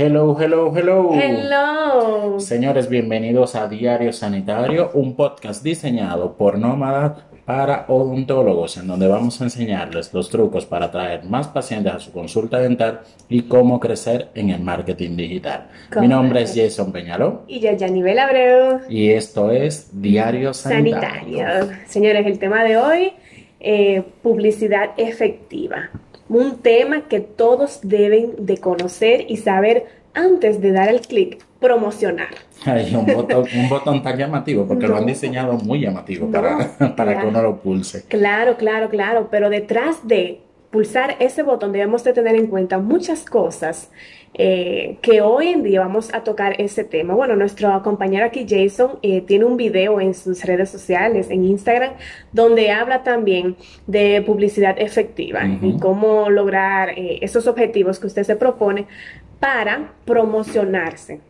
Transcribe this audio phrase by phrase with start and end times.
[0.00, 1.10] Hello, hello, hello.
[1.12, 2.38] Hello.
[2.38, 9.40] Señores, bienvenidos a Diario Sanitario, un podcast diseñado por Nómada para odontólogos, en donde vamos
[9.40, 14.28] a enseñarles los trucos para atraer más pacientes a su consulta dental y cómo crecer
[14.36, 15.66] en el marketing digital.
[16.00, 17.42] Mi nombre es Jason Peñaló.
[17.48, 18.78] Y yo, Nivel Abreu.
[18.88, 21.44] Y esto es Diario Sanitario.
[21.44, 21.76] Sanitario.
[21.88, 23.12] Señores, el tema de hoy,
[23.58, 25.90] eh, publicidad efectiva
[26.28, 32.28] un tema que todos deben de conocer y saber antes de dar el clic, promocionar.
[32.64, 37.20] Hay un botón, un botón tan llamativo, porque lo han diseñado muy llamativo para, para
[37.20, 38.04] que uno lo pulse.
[38.08, 40.40] Claro, claro, claro, pero detrás de
[40.70, 43.90] pulsar ese botón debemos de tener en cuenta muchas cosas
[44.34, 47.14] eh, que hoy en día vamos a tocar ese tema.
[47.14, 51.94] Bueno, nuestro compañero aquí Jason eh, tiene un video en sus redes sociales, en Instagram,
[52.32, 58.36] donde habla también de publicidad efectiva y cómo lograr eh, esos objetivos que usted se
[58.36, 58.86] propone
[59.40, 61.20] para promocionarse.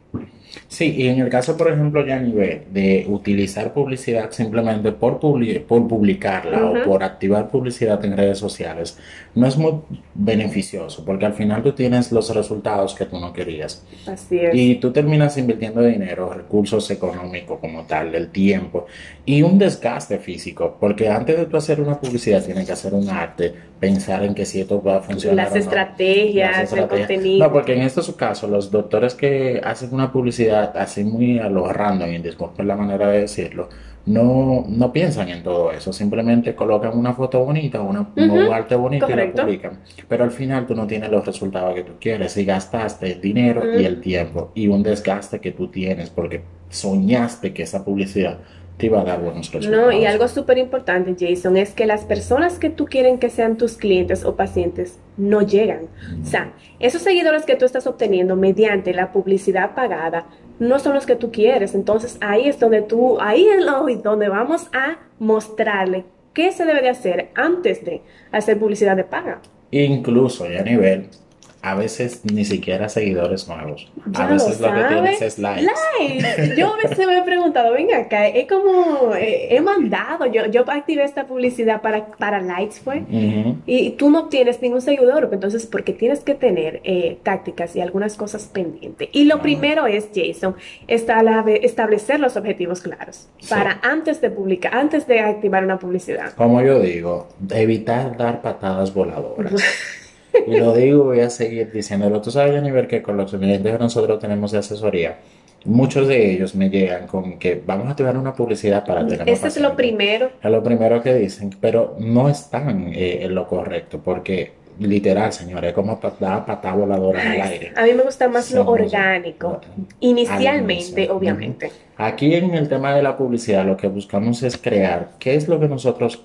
[0.69, 5.19] Sí, y en el caso, por ejemplo, ya a nivel de utilizar publicidad simplemente por,
[5.19, 8.99] por publicarla o por activar publicidad en redes sociales,
[9.35, 9.75] no es muy
[10.15, 13.85] beneficioso porque al final tú tienes los resultados que tú no querías.
[14.07, 14.55] Así es.
[14.55, 18.87] Y tú terminas invirtiendo dinero, recursos económicos como tal, el tiempo
[19.25, 23.09] y un desgaste físico, porque antes de tú hacer una publicidad tienes que hacer un
[23.09, 25.47] arte, pensar en que si esto va a funcionar.
[25.47, 27.47] Las, estrategias, el contenido.
[27.47, 31.73] No, porque en estos casos los doctores que hacen una publicidad así muy a lo
[31.73, 33.69] random, y disculpen la manera de decirlo,
[34.09, 39.07] no, no piensan en todo eso, simplemente colocan una foto bonita, una, un arte bonito
[39.09, 39.81] y la publican.
[40.09, 42.37] Pero al final tú no tienes los resultados que tú quieres.
[42.39, 47.53] Y gastaste el dinero y el tiempo y un desgaste que tú tienes porque soñaste
[47.53, 48.39] que esa publicidad
[48.79, 49.87] te iba a dar buenos resultados.
[49.87, 53.57] No, y algo súper importante, Jason, es que las personas que tú quieren que sean
[53.57, 55.89] tus clientes o pacientes no llegan.
[56.23, 60.27] O sea, esos seguidores que tú estás obteniendo mediante la publicidad pagada
[60.61, 61.75] no son los que tú quieres.
[61.75, 63.67] Entonces ahí es donde tú, ahí es
[64.03, 69.41] donde vamos a mostrarle qué se debe de hacer antes de hacer publicidad de paga.
[69.73, 71.09] Incluso ya a nivel
[71.61, 73.91] a veces ni siquiera seguidores nuevos.
[74.15, 75.67] a veces lo, que tienes es likes.
[75.99, 76.57] Likes.
[76.57, 80.65] Yo a veces me he preguntado, venga acá, es como, eh, he mandado, yo, yo
[80.69, 83.03] activé esta publicidad para, para likes, fue,
[83.67, 88.17] y tú no tienes ningún seguidor, entonces, porque tienes que tener eh, tácticas y algunas
[88.17, 89.09] cosas pendientes.
[89.13, 90.55] Y lo primero es, Jason,
[90.87, 96.33] establecer los objetivos claros para antes de publicar, antes de activar una publicidad.
[96.35, 99.55] Como yo digo, evitar dar patadas voladoras.
[100.47, 102.21] Y lo digo, voy a seguir diciéndolo.
[102.21, 105.19] Tú sabes, nivel que con los clientes que nosotros tenemos de asesoría,
[105.65, 109.49] muchos de ellos me llegan con que vamos a activar una publicidad para tener Este
[109.49, 110.31] es lo primero.
[110.43, 115.71] Es lo primero que dicen, pero no están eh, en lo correcto, porque literal, señores,
[115.71, 117.73] es como dar patada voladora en el aire.
[117.77, 119.61] A mí me gusta más lo orgánico,
[120.01, 121.71] inicialmente, obviamente.
[121.97, 125.59] Aquí en el tema de la publicidad lo que buscamos es crear qué es lo
[125.59, 126.23] que nosotros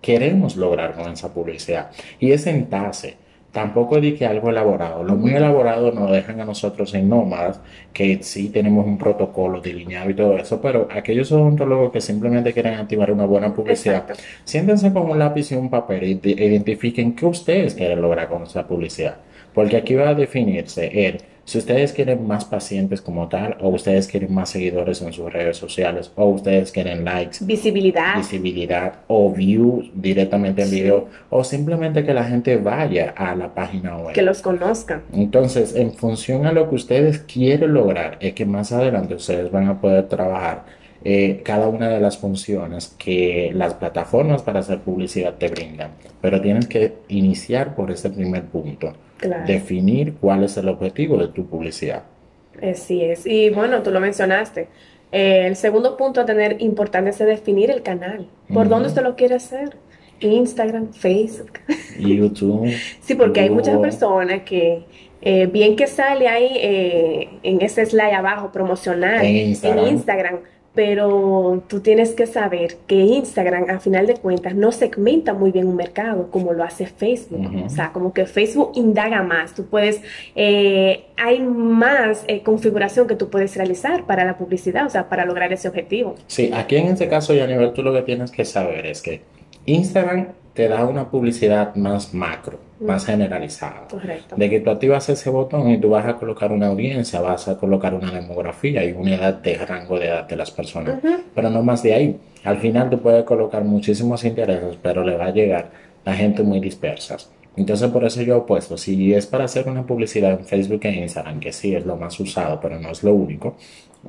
[0.00, 1.90] queremos lograr con esa publicidad.
[2.18, 3.21] Y es sentarse
[3.52, 5.04] tampoco es que algo elaborado.
[5.04, 7.60] Lo muy elaborado nos dejan a nosotros en nómadas,
[7.92, 12.74] que sí tenemos un protocolo delineado y todo eso, pero aquellos odontólogos que simplemente quieren
[12.74, 14.06] activar una buena publicidad,
[14.44, 18.66] siéntense con un lápiz y un papel e identifiquen qué ustedes quieren lograr con esa
[18.66, 19.16] publicidad.
[19.54, 24.06] Porque aquí va a definirse el si ustedes quieren más pacientes como tal, o ustedes
[24.06, 29.90] quieren más seguidores en sus redes sociales, o ustedes quieren likes, visibilidad, visibilidad o views
[29.94, 34.14] directamente en video, o simplemente que la gente vaya a la página web.
[34.14, 35.02] Que los conozcan.
[35.12, 39.68] Entonces, en función a lo que ustedes quieren lograr, es que más adelante ustedes van
[39.68, 40.64] a poder trabajar
[41.04, 45.90] eh, cada una de las funciones que las plataformas para hacer publicidad te brindan.
[46.20, 48.92] Pero tienes que iniciar por ese primer punto
[49.46, 52.04] definir cuál es el objetivo de tu publicidad.
[52.62, 53.26] Así es.
[53.26, 54.68] Y bueno, tú lo mencionaste.
[55.10, 58.26] Eh, el segundo punto a tener importante es definir el canal.
[58.52, 59.76] ¿Por dónde usted lo quiere hacer?
[60.20, 61.52] Instagram, Facebook.
[61.98, 62.72] YouTube.
[63.00, 64.84] sí, porque hay muchas personas que,
[65.20, 70.40] eh, bien que sale ahí eh, en ese slide abajo promocional en Instagram
[70.74, 75.66] pero tú tienes que saber que Instagram, a final de cuentas, no segmenta muy bien
[75.66, 77.64] un mercado como lo hace Facebook.
[77.66, 79.54] O sea, como que Facebook indaga más.
[79.54, 80.00] Tú puedes,
[80.34, 85.26] eh, hay más eh, configuración que tú puedes realizar para la publicidad, o sea, para
[85.26, 86.14] lograr ese objetivo.
[86.26, 89.20] Sí, aquí en este caso, nivel tú lo que tienes que saber es que
[89.66, 93.86] Instagram te da una publicidad más macro, más generalizada.
[93.90, 94.36] Correcto.
[94.36, 97.56] De que tú activas ese botón y tú vas a colocar una audiencia, vas a
[97.56, 101.00] colocar una demografía y una edad de rango de edad de las personas.
[101.34, 102.20] Pero no más de ahí.
[102.44, 105.70] Al final tú puedes colocar muchísimos intereses, pero le va a llegar
[106.04, 107.16] la gente muy dispersa.
[107.56, 110.92] Entonces por eso yo he puesto, si es para hacer una publicidad en Facebook e
[110.92, 113.56] Instagram, que sí es lo más usado, pero no es lo único,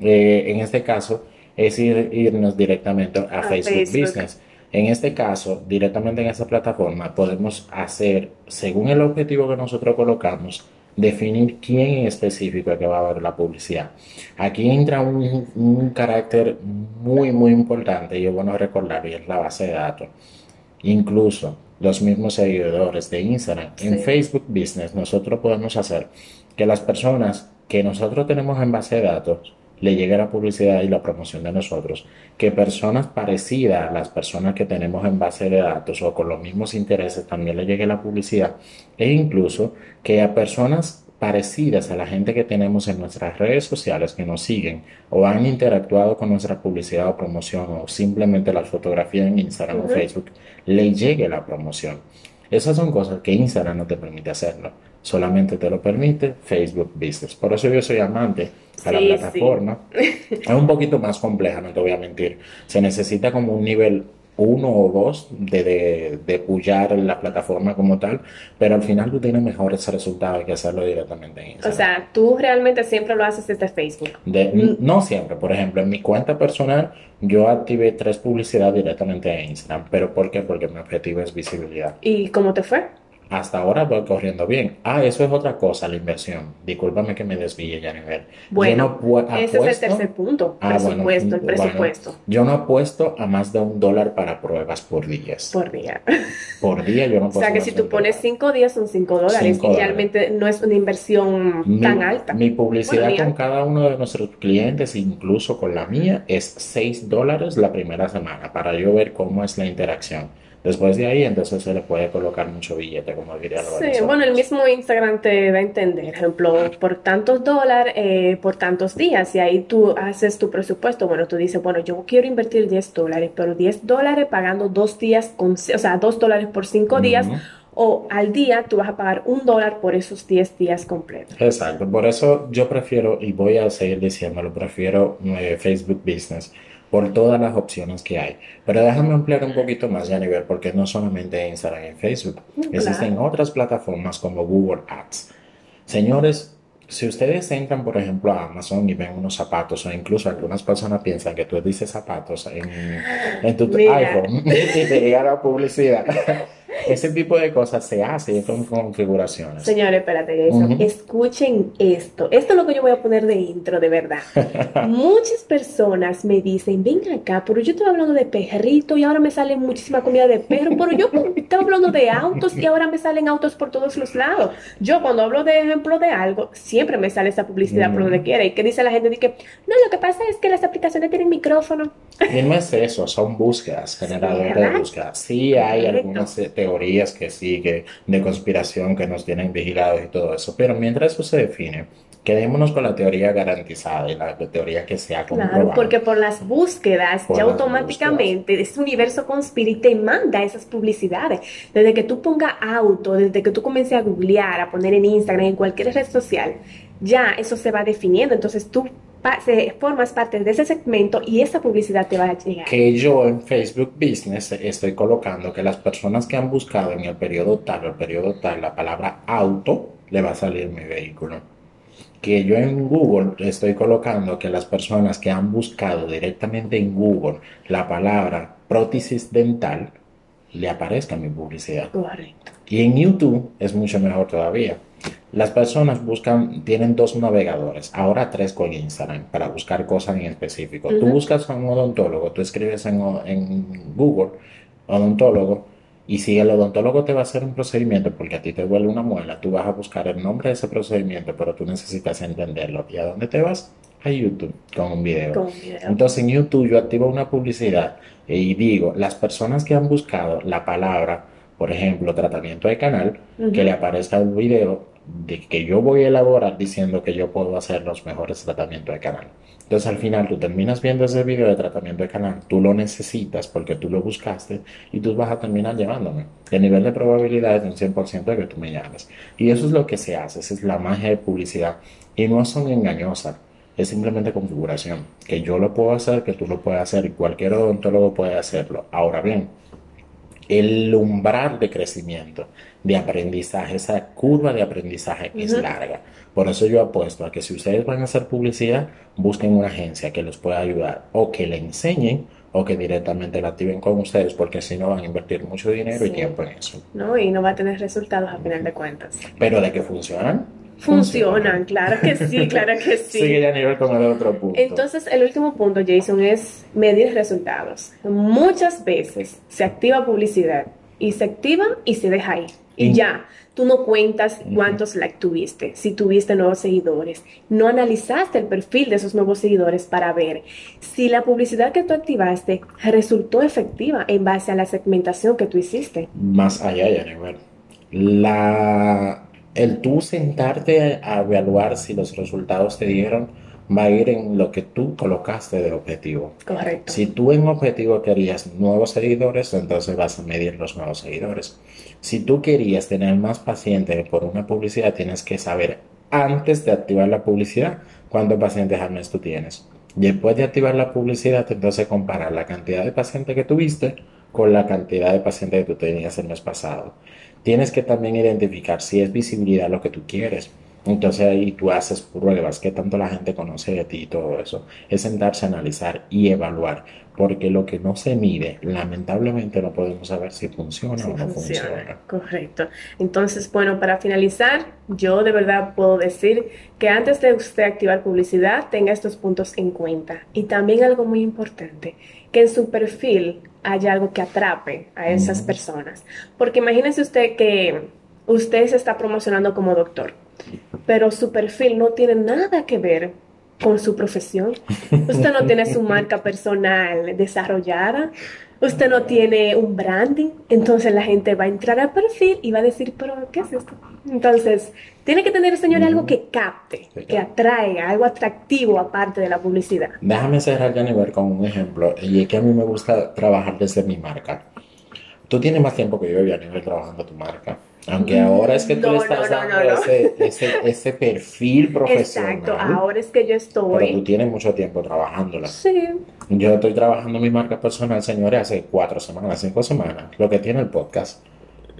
[0.00, 1.24] eh, en este caso
[1.56, 4.40] es irnos directamente a, Facebook, Business.
[4.74, 10.64] En este caso, directamente en esa plataforma podemos hacer, según el objetivo que nosotros colocamos,
[10.96, 13.92] definir quién en específico es que va a ver la publicidad.
[14.36, 16.56] Aquí entra un, un carácter
[17.00, 20.08] muy, muy importante y es bueno recordarlo y es la base de datos.
[20.82, 23.74] Incluso los mismos seguidores de Instagram.
[23.78, 26.08] En Facebook Business nosotros podemos hacer
[26.56, 29.54] que las personas que nosotros tenemos en base de datos
[29.84, 32.06] le llegue la publicidad y la promoción de nosotros,
[32.38, 36.40] que personas parecidas a las personas que tenemos en base de datos o con los
[36.40, 38.56] mismos intereses también le llegue la publicidad
[38.96, 44.14] e incluso que a personas parecidas a la gente que tenemos en nuestras redes sociales
[44.14, 49.26] que nos siguen o han interactuado con nuestra publicidad o promoción o simplemente la fotografía
[49.26, 50.30] en Instagram o Facebook,
[50.64, 51.98] le llegue la promoción.
[52.50, 54.72] Esas son cosas que Instagram no te permite hacerlo.
[55.04, 57.34] Solamente te lo permite Facebook Business.
[57.34, 58.50] Por eso yo soy amante
[58.86, 59.78] a la plataforma.
[60.30, 62.38] Es un poquito más compleja, no te voy a mentir.
[62.66, 64.04] Se necesita como un nivel
[64.38, 68.22] uno o dos de, de, de pullar la plataforma como tal,
[68.58, 71.72] pero al final tú tienes mejores resultados que hacerlo directamente en Instagram.
[71.72, 74.10] O sea, tú realmente siempre lo haces desde Facebook.
[74.24, 74.76] Mm.
[74.80, 79.86] No siempre, por ejemplo, en mi cuenta personal yo activé tres publicidades directamente en Instagram,
[79.90, 80.42] pero ¿por qué?
[80.42, 81.96] Porque mi objetivo es visibilidad.
[82.00, 82.86] ¿Y cómo te fue?
[83.30, 84.78] Hasta ahora voy corriendo bien.
[84.84, 86.54] Ah, eso es otra cosa, la inversión.
[86.64, 88.22] Discúlpame que me desvíe ya a nivel.
[88.50, 88.98] Bueno,
[89.36, 92.16] ese es el tercer punto, ah, presupuesto, el presupuesto.
[92.26, 95.50] yo no apuesto a más de un dólar para pruebas por días.
[95.52, 96.02] Por día.
[96.60, 97.40] Por día yo no puedo.
[97.40, 100.62] O sea que si tú pones cinco días son cinco dólares y realmente no es
[100.62, 102.34] una inversión tan alta.
[102.34, 107.56] Mi publicidad con cada uno de nuestros clientes, incluso con la mía, es seis dólares
[107.56, 110.28] la primera semana para yo ver cómo es la interacción.
[110.64, 114.32] Después de ahí, entonces se le puede colocar mucho billete, como diría Sí, bueno, el
[114.32, 119.40] mismo Instagram te da a entender, ejemplo, por tantos dólares, eh, por tantos días, y
[119.40, 121.06] ahí tú haces tu presupuesto.
[121.06, 125.34] Bueno, tú dices, bueno, yo quiero invertir 10 dólares, pero 10 dólares pagando dos días,
[125.36, 127.28] con, o sea, 2 dólares por 5 días.
[127.76, 131.36] O al día tú vas a pagar un dólar por esos 10 días completos.
[131.40, 136.52] Exacto, por eso yo prefiero, y voy a seguir diciéndolo, prefiero eh, Facebook Business
[136.94, 138.36] por todas las opciones que hay.
[138.64, 142.40] Pero déjame ampliar un poquito más, nivel, porque no solamente Instagram y Facebook,
[142.72, 145.32] existen otras plataformas como Google Ads.
[145.86, 146.56] Señores,
[146.86, 151.02] si ustedes entran, por ejemplo, a Amazon y ven unos zapatos, o incluso algunas personas
[151.02, 152.70] piensan que tú dices zapatos en,
[153.42, 156.06] en tu iPhone y te llega la publicidad.
[156.86, 159.62] Ese tipo de cosas se hace con configuraciones.
[159.62, 160.68] Señores, espérate, eso.
[160.78, 162.28] escuchen esto.
[162.30, 164.20] Esto es lo que yo voy a poner de intro, de verdad.
[164.88, 169.30] Muchas personas me dicen, ven acá, pero yo estaba hablando de perrito y ahora me
[169.30, 173.28] sale muchísima comida de perro, pero yo estaba hablando de autos y ahora me salen
[173.28, 174.50] autos por todos los lados.
[174.80, 178.44] Yo cuando hablo de ejemplo de algo, siempre me sale esa publicidad por donde quiera.
[178.44, 179.08] ¿Y qué dice la gente?
[179.08, 179.34] Dice,
[179.66, 181.90] no, lo que pasa es que las aplicaciones tienen micrófono.
[182.20, 185.18] Y no es eso, son búsquedas, generadores de búsquedas.
[185.18, 187.62] Sí hay algunas teorías que sí,
[188.06, 191.86] de conspiración que nos tienen vigilados y todo eso, pero mientras eso se define,
[192.24, 195.60] quedémonos con la teoría garantizada y la teoría que sea comprobada.
[195.60, 201.40] Claro, porque por las búsquedas ya automáticamente ese universo conspira y te manda esas publicidades.
[201.74, 205.46] Desde que tú pongas auto, desde que tú comiences a googlear, a poner en Instagram,
[205.46, 206.54] en cualquier red social,
[207.00, 208.34] ya eso se va definiendo.
[208.34, 208.88] Entonces tú
[209.78, 212.66] formas parte de ese segmento y esa publicidad te va a llegar.
[212.66, 217.16] Que yo en Facebook Business estoy colocando que las personas que han buscado en el
[217.16, 221.40] periodo tal o el periodo tal la palabra auto, le va a salir mi vehículo.
[222.20, 227.40] Que yo en Google estoy colocando que las personas que han buscado directamente en Google
[227.68, 229.90] la palabra prótesis dental,
[230.52, 231.90] le aparezca mi publicidad.
[231.90, 232.52] Correcto.
[232.68, 234.76] Y en YouTube es mucho mejor todavía
[235.34, 240.90] las personas buscan, tienen dos navegadores, ahora tres con Instagram, para buscar cosas en específico.
[240.90, 244.30] Tú buscas a un odontólogo, tú escribes en, en, Google
[244.86, 245.66] odontólogo,
[246.06, 248.86] y si el odontólogo te va a hacer un procedimiento porque a ti te duele
[248.86, 252.84] una muela, tú vas a buscar el nombre de ese procedimiento, pero tú necesitas entenderlo.
[252.88, 253.72] ¿Y a dónde te vas?
[254.04, 255.32] A YouTube con un video.
[255.32, 255.78] Con un video.
[255.82, 257.96] Entonces en YouTube yo activo una publicidad
[258.28, 261.24] y digo, las personas que han buscado la palabra,
[261.58, 263.18] por ejemplo, tratamiento de canal,
[263.52, 267.56] que le aparezca el video de que yo voy a elaborar diciendo que yo puedo
[267.56, 269.26] hacer los mejores tratamientos de canal.
[269.64, 273.48] Entonces al final tú terminas viendo ese video de tratamiento de canal, tú lo necesitas
[273.48, 274.60] porque tú lo buscaste
[274.92, 276.26] y tú vas a terminar llevándome.
[276.50, 279.08] El nivel de probabilidad es un 100% de que tú me llames.
[279.38, 281.76] Y eso es lo que se hace, esa es la magia de publicidad.
[282.14, 283.36] Y no son engañosas,
[283.76, 285.00] es simplemente configuración.
[285.26, 288.84] Que yo lo puedo hacer, que tú lo puedes hacer y cualquier odontólogo puede hacerlo.
[288.92, 289.48] Ahora bien,
[290.48, 292.48] el umbral de crecimiento,
[292.82, 296.00] de aprendizaje, esa curva de aprendizaje es larga.
[296.34, 300.12] Por eso yo apuesto a que si ustedes van a hacer publicidad, busquen una agencia
[300.12, 304.32] que los pueda ayudar o que le enseñen o que directamente la activen con ustedes,
[304.32, 306.80] porque si no van a invertir mucho dinero y tiempo en eso.
[306.94, 309.18] No, y no va a tener resultados a final de cuentas.
[309.38, 310.46] Pero de que funcionan,
[310.84, 313.18] Funcionan, claro que sí, claro que sí.
[313.18, 314.60] Sigue ya a nivel con el otro punto.
[314.60, 317.92] Entonces, el último punto, Jason, es medir resultados.
[318.02, 320.66] Muchas veces se activa publicidad
[320.98, 322.46] y se activa y se deja ahí.
[322.76, 327.24] Y ya, tú no cuentas cuántos likes tuviste, si tuviste nuevos seguidores.
[327.48, 330.42] No analizaste el perfil de esos nuevos seguidores para ver
[330.80, 335.58] si la publicidad que tú activaste resultó efectiva en base a la segmentación que tú
[335.58, 336.08] hiciste.
[336.14, 337.36] Más allá, nivel
[337.92, 339.22] La
[339.54, 343.28] el tú sentarte a evaluar si los resultados te dieron
[343.74, 346.34] va a ir en lo que tú colocaste de objetivo.
[346.44, 346.92] Correcto.
[346.92, 351.58] Si tú en objetivo querías nuevos seguidores, entonces vas a medir los nuevos seguidores.
[352.00, 355.78] Si tú querías tener más pacientes por una publicidad, tienes que saber
[356.10, 359.66] antes de activar la publicidad cuántos pacientes al mes tú tienes.
[359.96, 363.96] Después de activar la publicidad, entonces comparar la cantidad de pacientes que tuviste
[364.32, 366.94] con la cantidad de pacientes que tú tenías el mes pasado.
[367.44, 370.50] Tienes que también identificar si es visibilidad lo que tú quieres.
[370.86, 374.66] Entonces ahí tú haces pruebas, que tanto la gente conoce de ti y todo eso.
[374.88, 376.84] Es sentarse a analizar y evaluar,
[377.16, 382.00] porque lo que no se mide, lamentablemente no podemos saber si funciona o no funciona.
[382.06, 382.68] Correcto.
[382.98, 386.48] Entonces, bueno, para finalizar, yo de verdad puedo decir
[386.78, 390.26] que antes de usted activar publicidad, tenga estos puntos en cuenta.
[390.34, 391.94] Y también algo muy importante,
[392.34, 396.04] que en su perfil haya algo que atrape a esas personas.
[396.36, 397.88] Porque imagínese usted que
[398.26, 400.14] usted se está promocionando como doctor,
[400.84, 403.12] pero su perfil no tiene nada que ver
[403.62, 404.54] con su profesión.
[404.90, 408.10] Usted no tiene su marca personal desarrollada.
[408.60, 410.30] Usted no tiene un branding.
[410.48, 413.52] Entonces la gente va a entrar al perfil y va a decir, pero ¿qué es
[413.52, 413.74] esto?
[414.10, 414.72] Entonces,
[415.04, 419.90] tiene que tener, señor, algo que capte, que atraiga, algo atractivo aparte de la publicidad.
[420.00, 421.94] Déjame cerrar, ver con un ejemplo.
[422.00, 424.46] Y es que a mí me gusta trabajar desde mi marca.
[425.28, 427.58] Tú tienes más tiempo que yo, nivel trabajando tu marca.
[427.86, 429.56] Aunque ahora es que tú le estás dando
[430.64, 432.32] ese, perfil profesional.
[432.32, 433.78] Exacto, ahora es que yo estoy.
[433.78, 435.48] Pero tú tienes mucho tiempo trabajándola.
[435.48, 435.88] Sí.
[436.30, 440.04] Yo estoy trabajando mi marca personal, señores, hace cuatro semanas, cinco semanas.
[440.18, 441.22] Lo que tiene el podcast.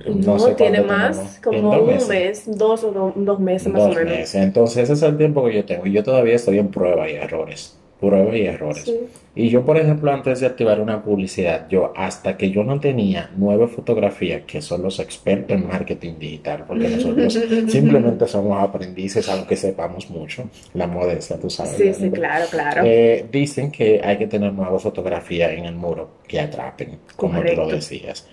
[0.07, 4.05] No, sé tiene más, como un mes, dos o dos meses más o menos.
[4.05, 4.35] Meses.
[4.35, 7.15] Entonces ese es el tiempo que yo tengo y yo todavía estoy en prueba y
[7.15, 8.93] errores, prueba y errores.
[9.37, 13.31] Y yo, por ejemplo, antes de activar una publicidad, yo hasta que yo no tenía
[13.37, 17.33] nueve fotografías, que son los expertos en marketing digital, porque nosotros
[17.69, 21.73] simplemente somos aprendices, aunque sepamos mucho, la modestia, tú sabes.
[21.73, 22.83] Sí, sí, claro, claro.
[22.85, 27.57] Eh, dicen que hay que tener nuevas fotografías en el muro que atrapen, como tú
[27.57, 28.29] lo decías.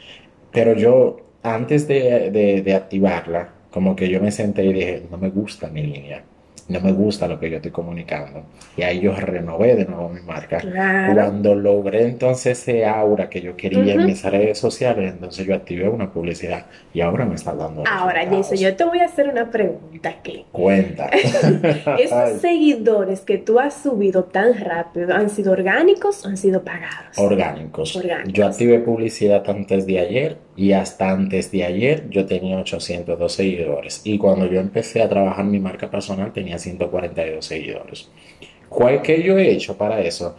[0.52, 5.30] Pero yo antes de, de, activarla, como que yo me senté y dije, no me
[5.30, 6.24] gusta mi línea
[6.72, 8.44] no me gusta lo que yo estoy comunicando.
[8.78, 10.60] Y ahí yo renové de nuevo mi marca.
[10.62, 15.90] Cuando logré entonces ese aura que yo quería en mis redes sociales, entonces yo activé
[15.90, 17.84] una publicidad y ahora me está dando.
[17.88, 20.46] Ahora, Jason, yo te voy a hacer una pregunta aquí.
[20.52, 21.08] Cuenta.
[22.00, 27.18] Esos seguidores que tú has subido tan rápido, ¿han sido orgánicos o han sido pagados?
[27.18, 27.96] Orgánicos.
[27.96, 28.34] orgánicos.
[28.34, 34.02] Yo activé publicidad antes de ayer y hasta antes de ayer yo tenía 802 seguidores.
[34.04, 38.10] Y cuando yo empecé a trabajar mi marca personal tenía 142 seguidores.
[38.70, 40.36] ¿Cuál que yo he hecho para eso?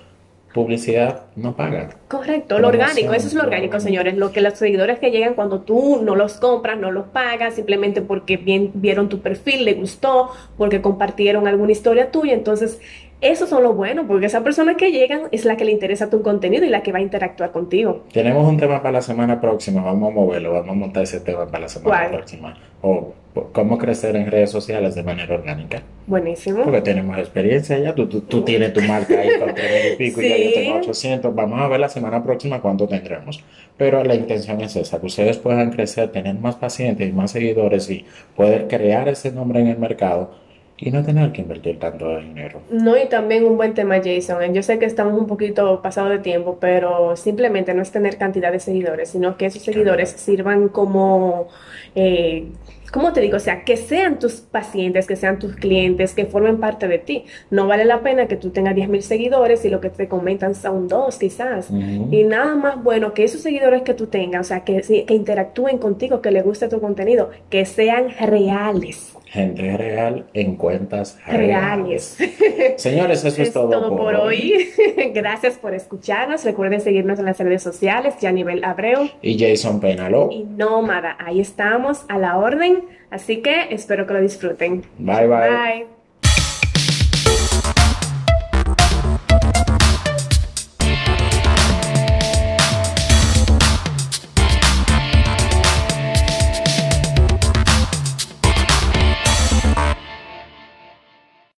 [0.54, 1.88] Publicidad no paga.
[2.08, 4.16] Correcto, lo orgánico, eso es lo orgánico, señores.
[4.16, 8.02] Lo que los seguidores que llegan cuando tú no los compras, no los pagas, simplemente
[8.02, 12.34] porque vieron tu perfil, le gustó, porque compartieron alguna historia tuya.
[12.34, 12.80] Entonces,
[13.22, 16.22] eso son lo bueno, porque esa persona que llegan es la que le interesa tu
[16.22, 18.02] contenido y la que va a interactuar contigo.
[18.12, 21.46] Tenemos un tema para la semana próxima, vamos a moverlo, vamos a montar ese tema
[21.46, 22.58] para la semana próxima.
[22.82, 23.14] O
[23.52, 25.82] cómo crecer en redes sociales de manera orgánica.
[26.06, 26.64] Buenísimo.
[26.64, 30.28] Porque tenemos experiencia ya, tú, tú, tienes tu marca ahí con 3 y pico y
[30.28, 31.34] ya yo tengo 800.
[31.34, 33.42] Vamos a ver la semana próxima cuánto tendremos.
[33.78, 37.88] Pero la intención es esa, que ustedes puedan crecer, tener más pacientes y más seguidores
[37.90, 38.04] y
[38.36, 40.42] poder crear ese nombre en el mercado
[40.76, 42.60] y no tener que invertir tanto dinero.
[42.70, 44.52] No, y también un buen tema, Jason.
[44.52, 48.50] Yo sé que estamos un poquito pasados de tiempo, pero simplemente no es tener cantidad
[48.50, 51.48] de seguidores, sino que esos seguidores sirvan como...
[51.94, 52.46] Eh,
[52.92, 53.36] ¿cómo te digo?
[53.36, 57.24] O sea, que sean tus pacientes, que sean tus clientes, que formen parte de ti.
[57.50, 60.86] No vale la pena que tú tengas 10.000 seguidores y lo que te comentan son
[60.86, 61.70] dos quizás.
[61.70, 65.78] Y nada más bueno que esos seguidores que tú tengas, o sea, que, que interactúen
[65.78, 72.18] contigo, que les guste tu contenido, que sean reales gente real en cuentas reales.
[72.76, 74.68] Señores, eso es, todo, por, hoy.
[75.14, 76.44] Gracias por escucharnos.
[76.44, 81.16] Recuerden seguirnos en las redes sociales, ya nivel Abreu y Jason Penalo y Nómada.
[81.18, 82.81] Ahí estamos a la orden.
[83.10, 84.82] Así que espero que lo disfruten.
[84.98, 85.50] Bye bye.
[85.50, 85.86] Bye.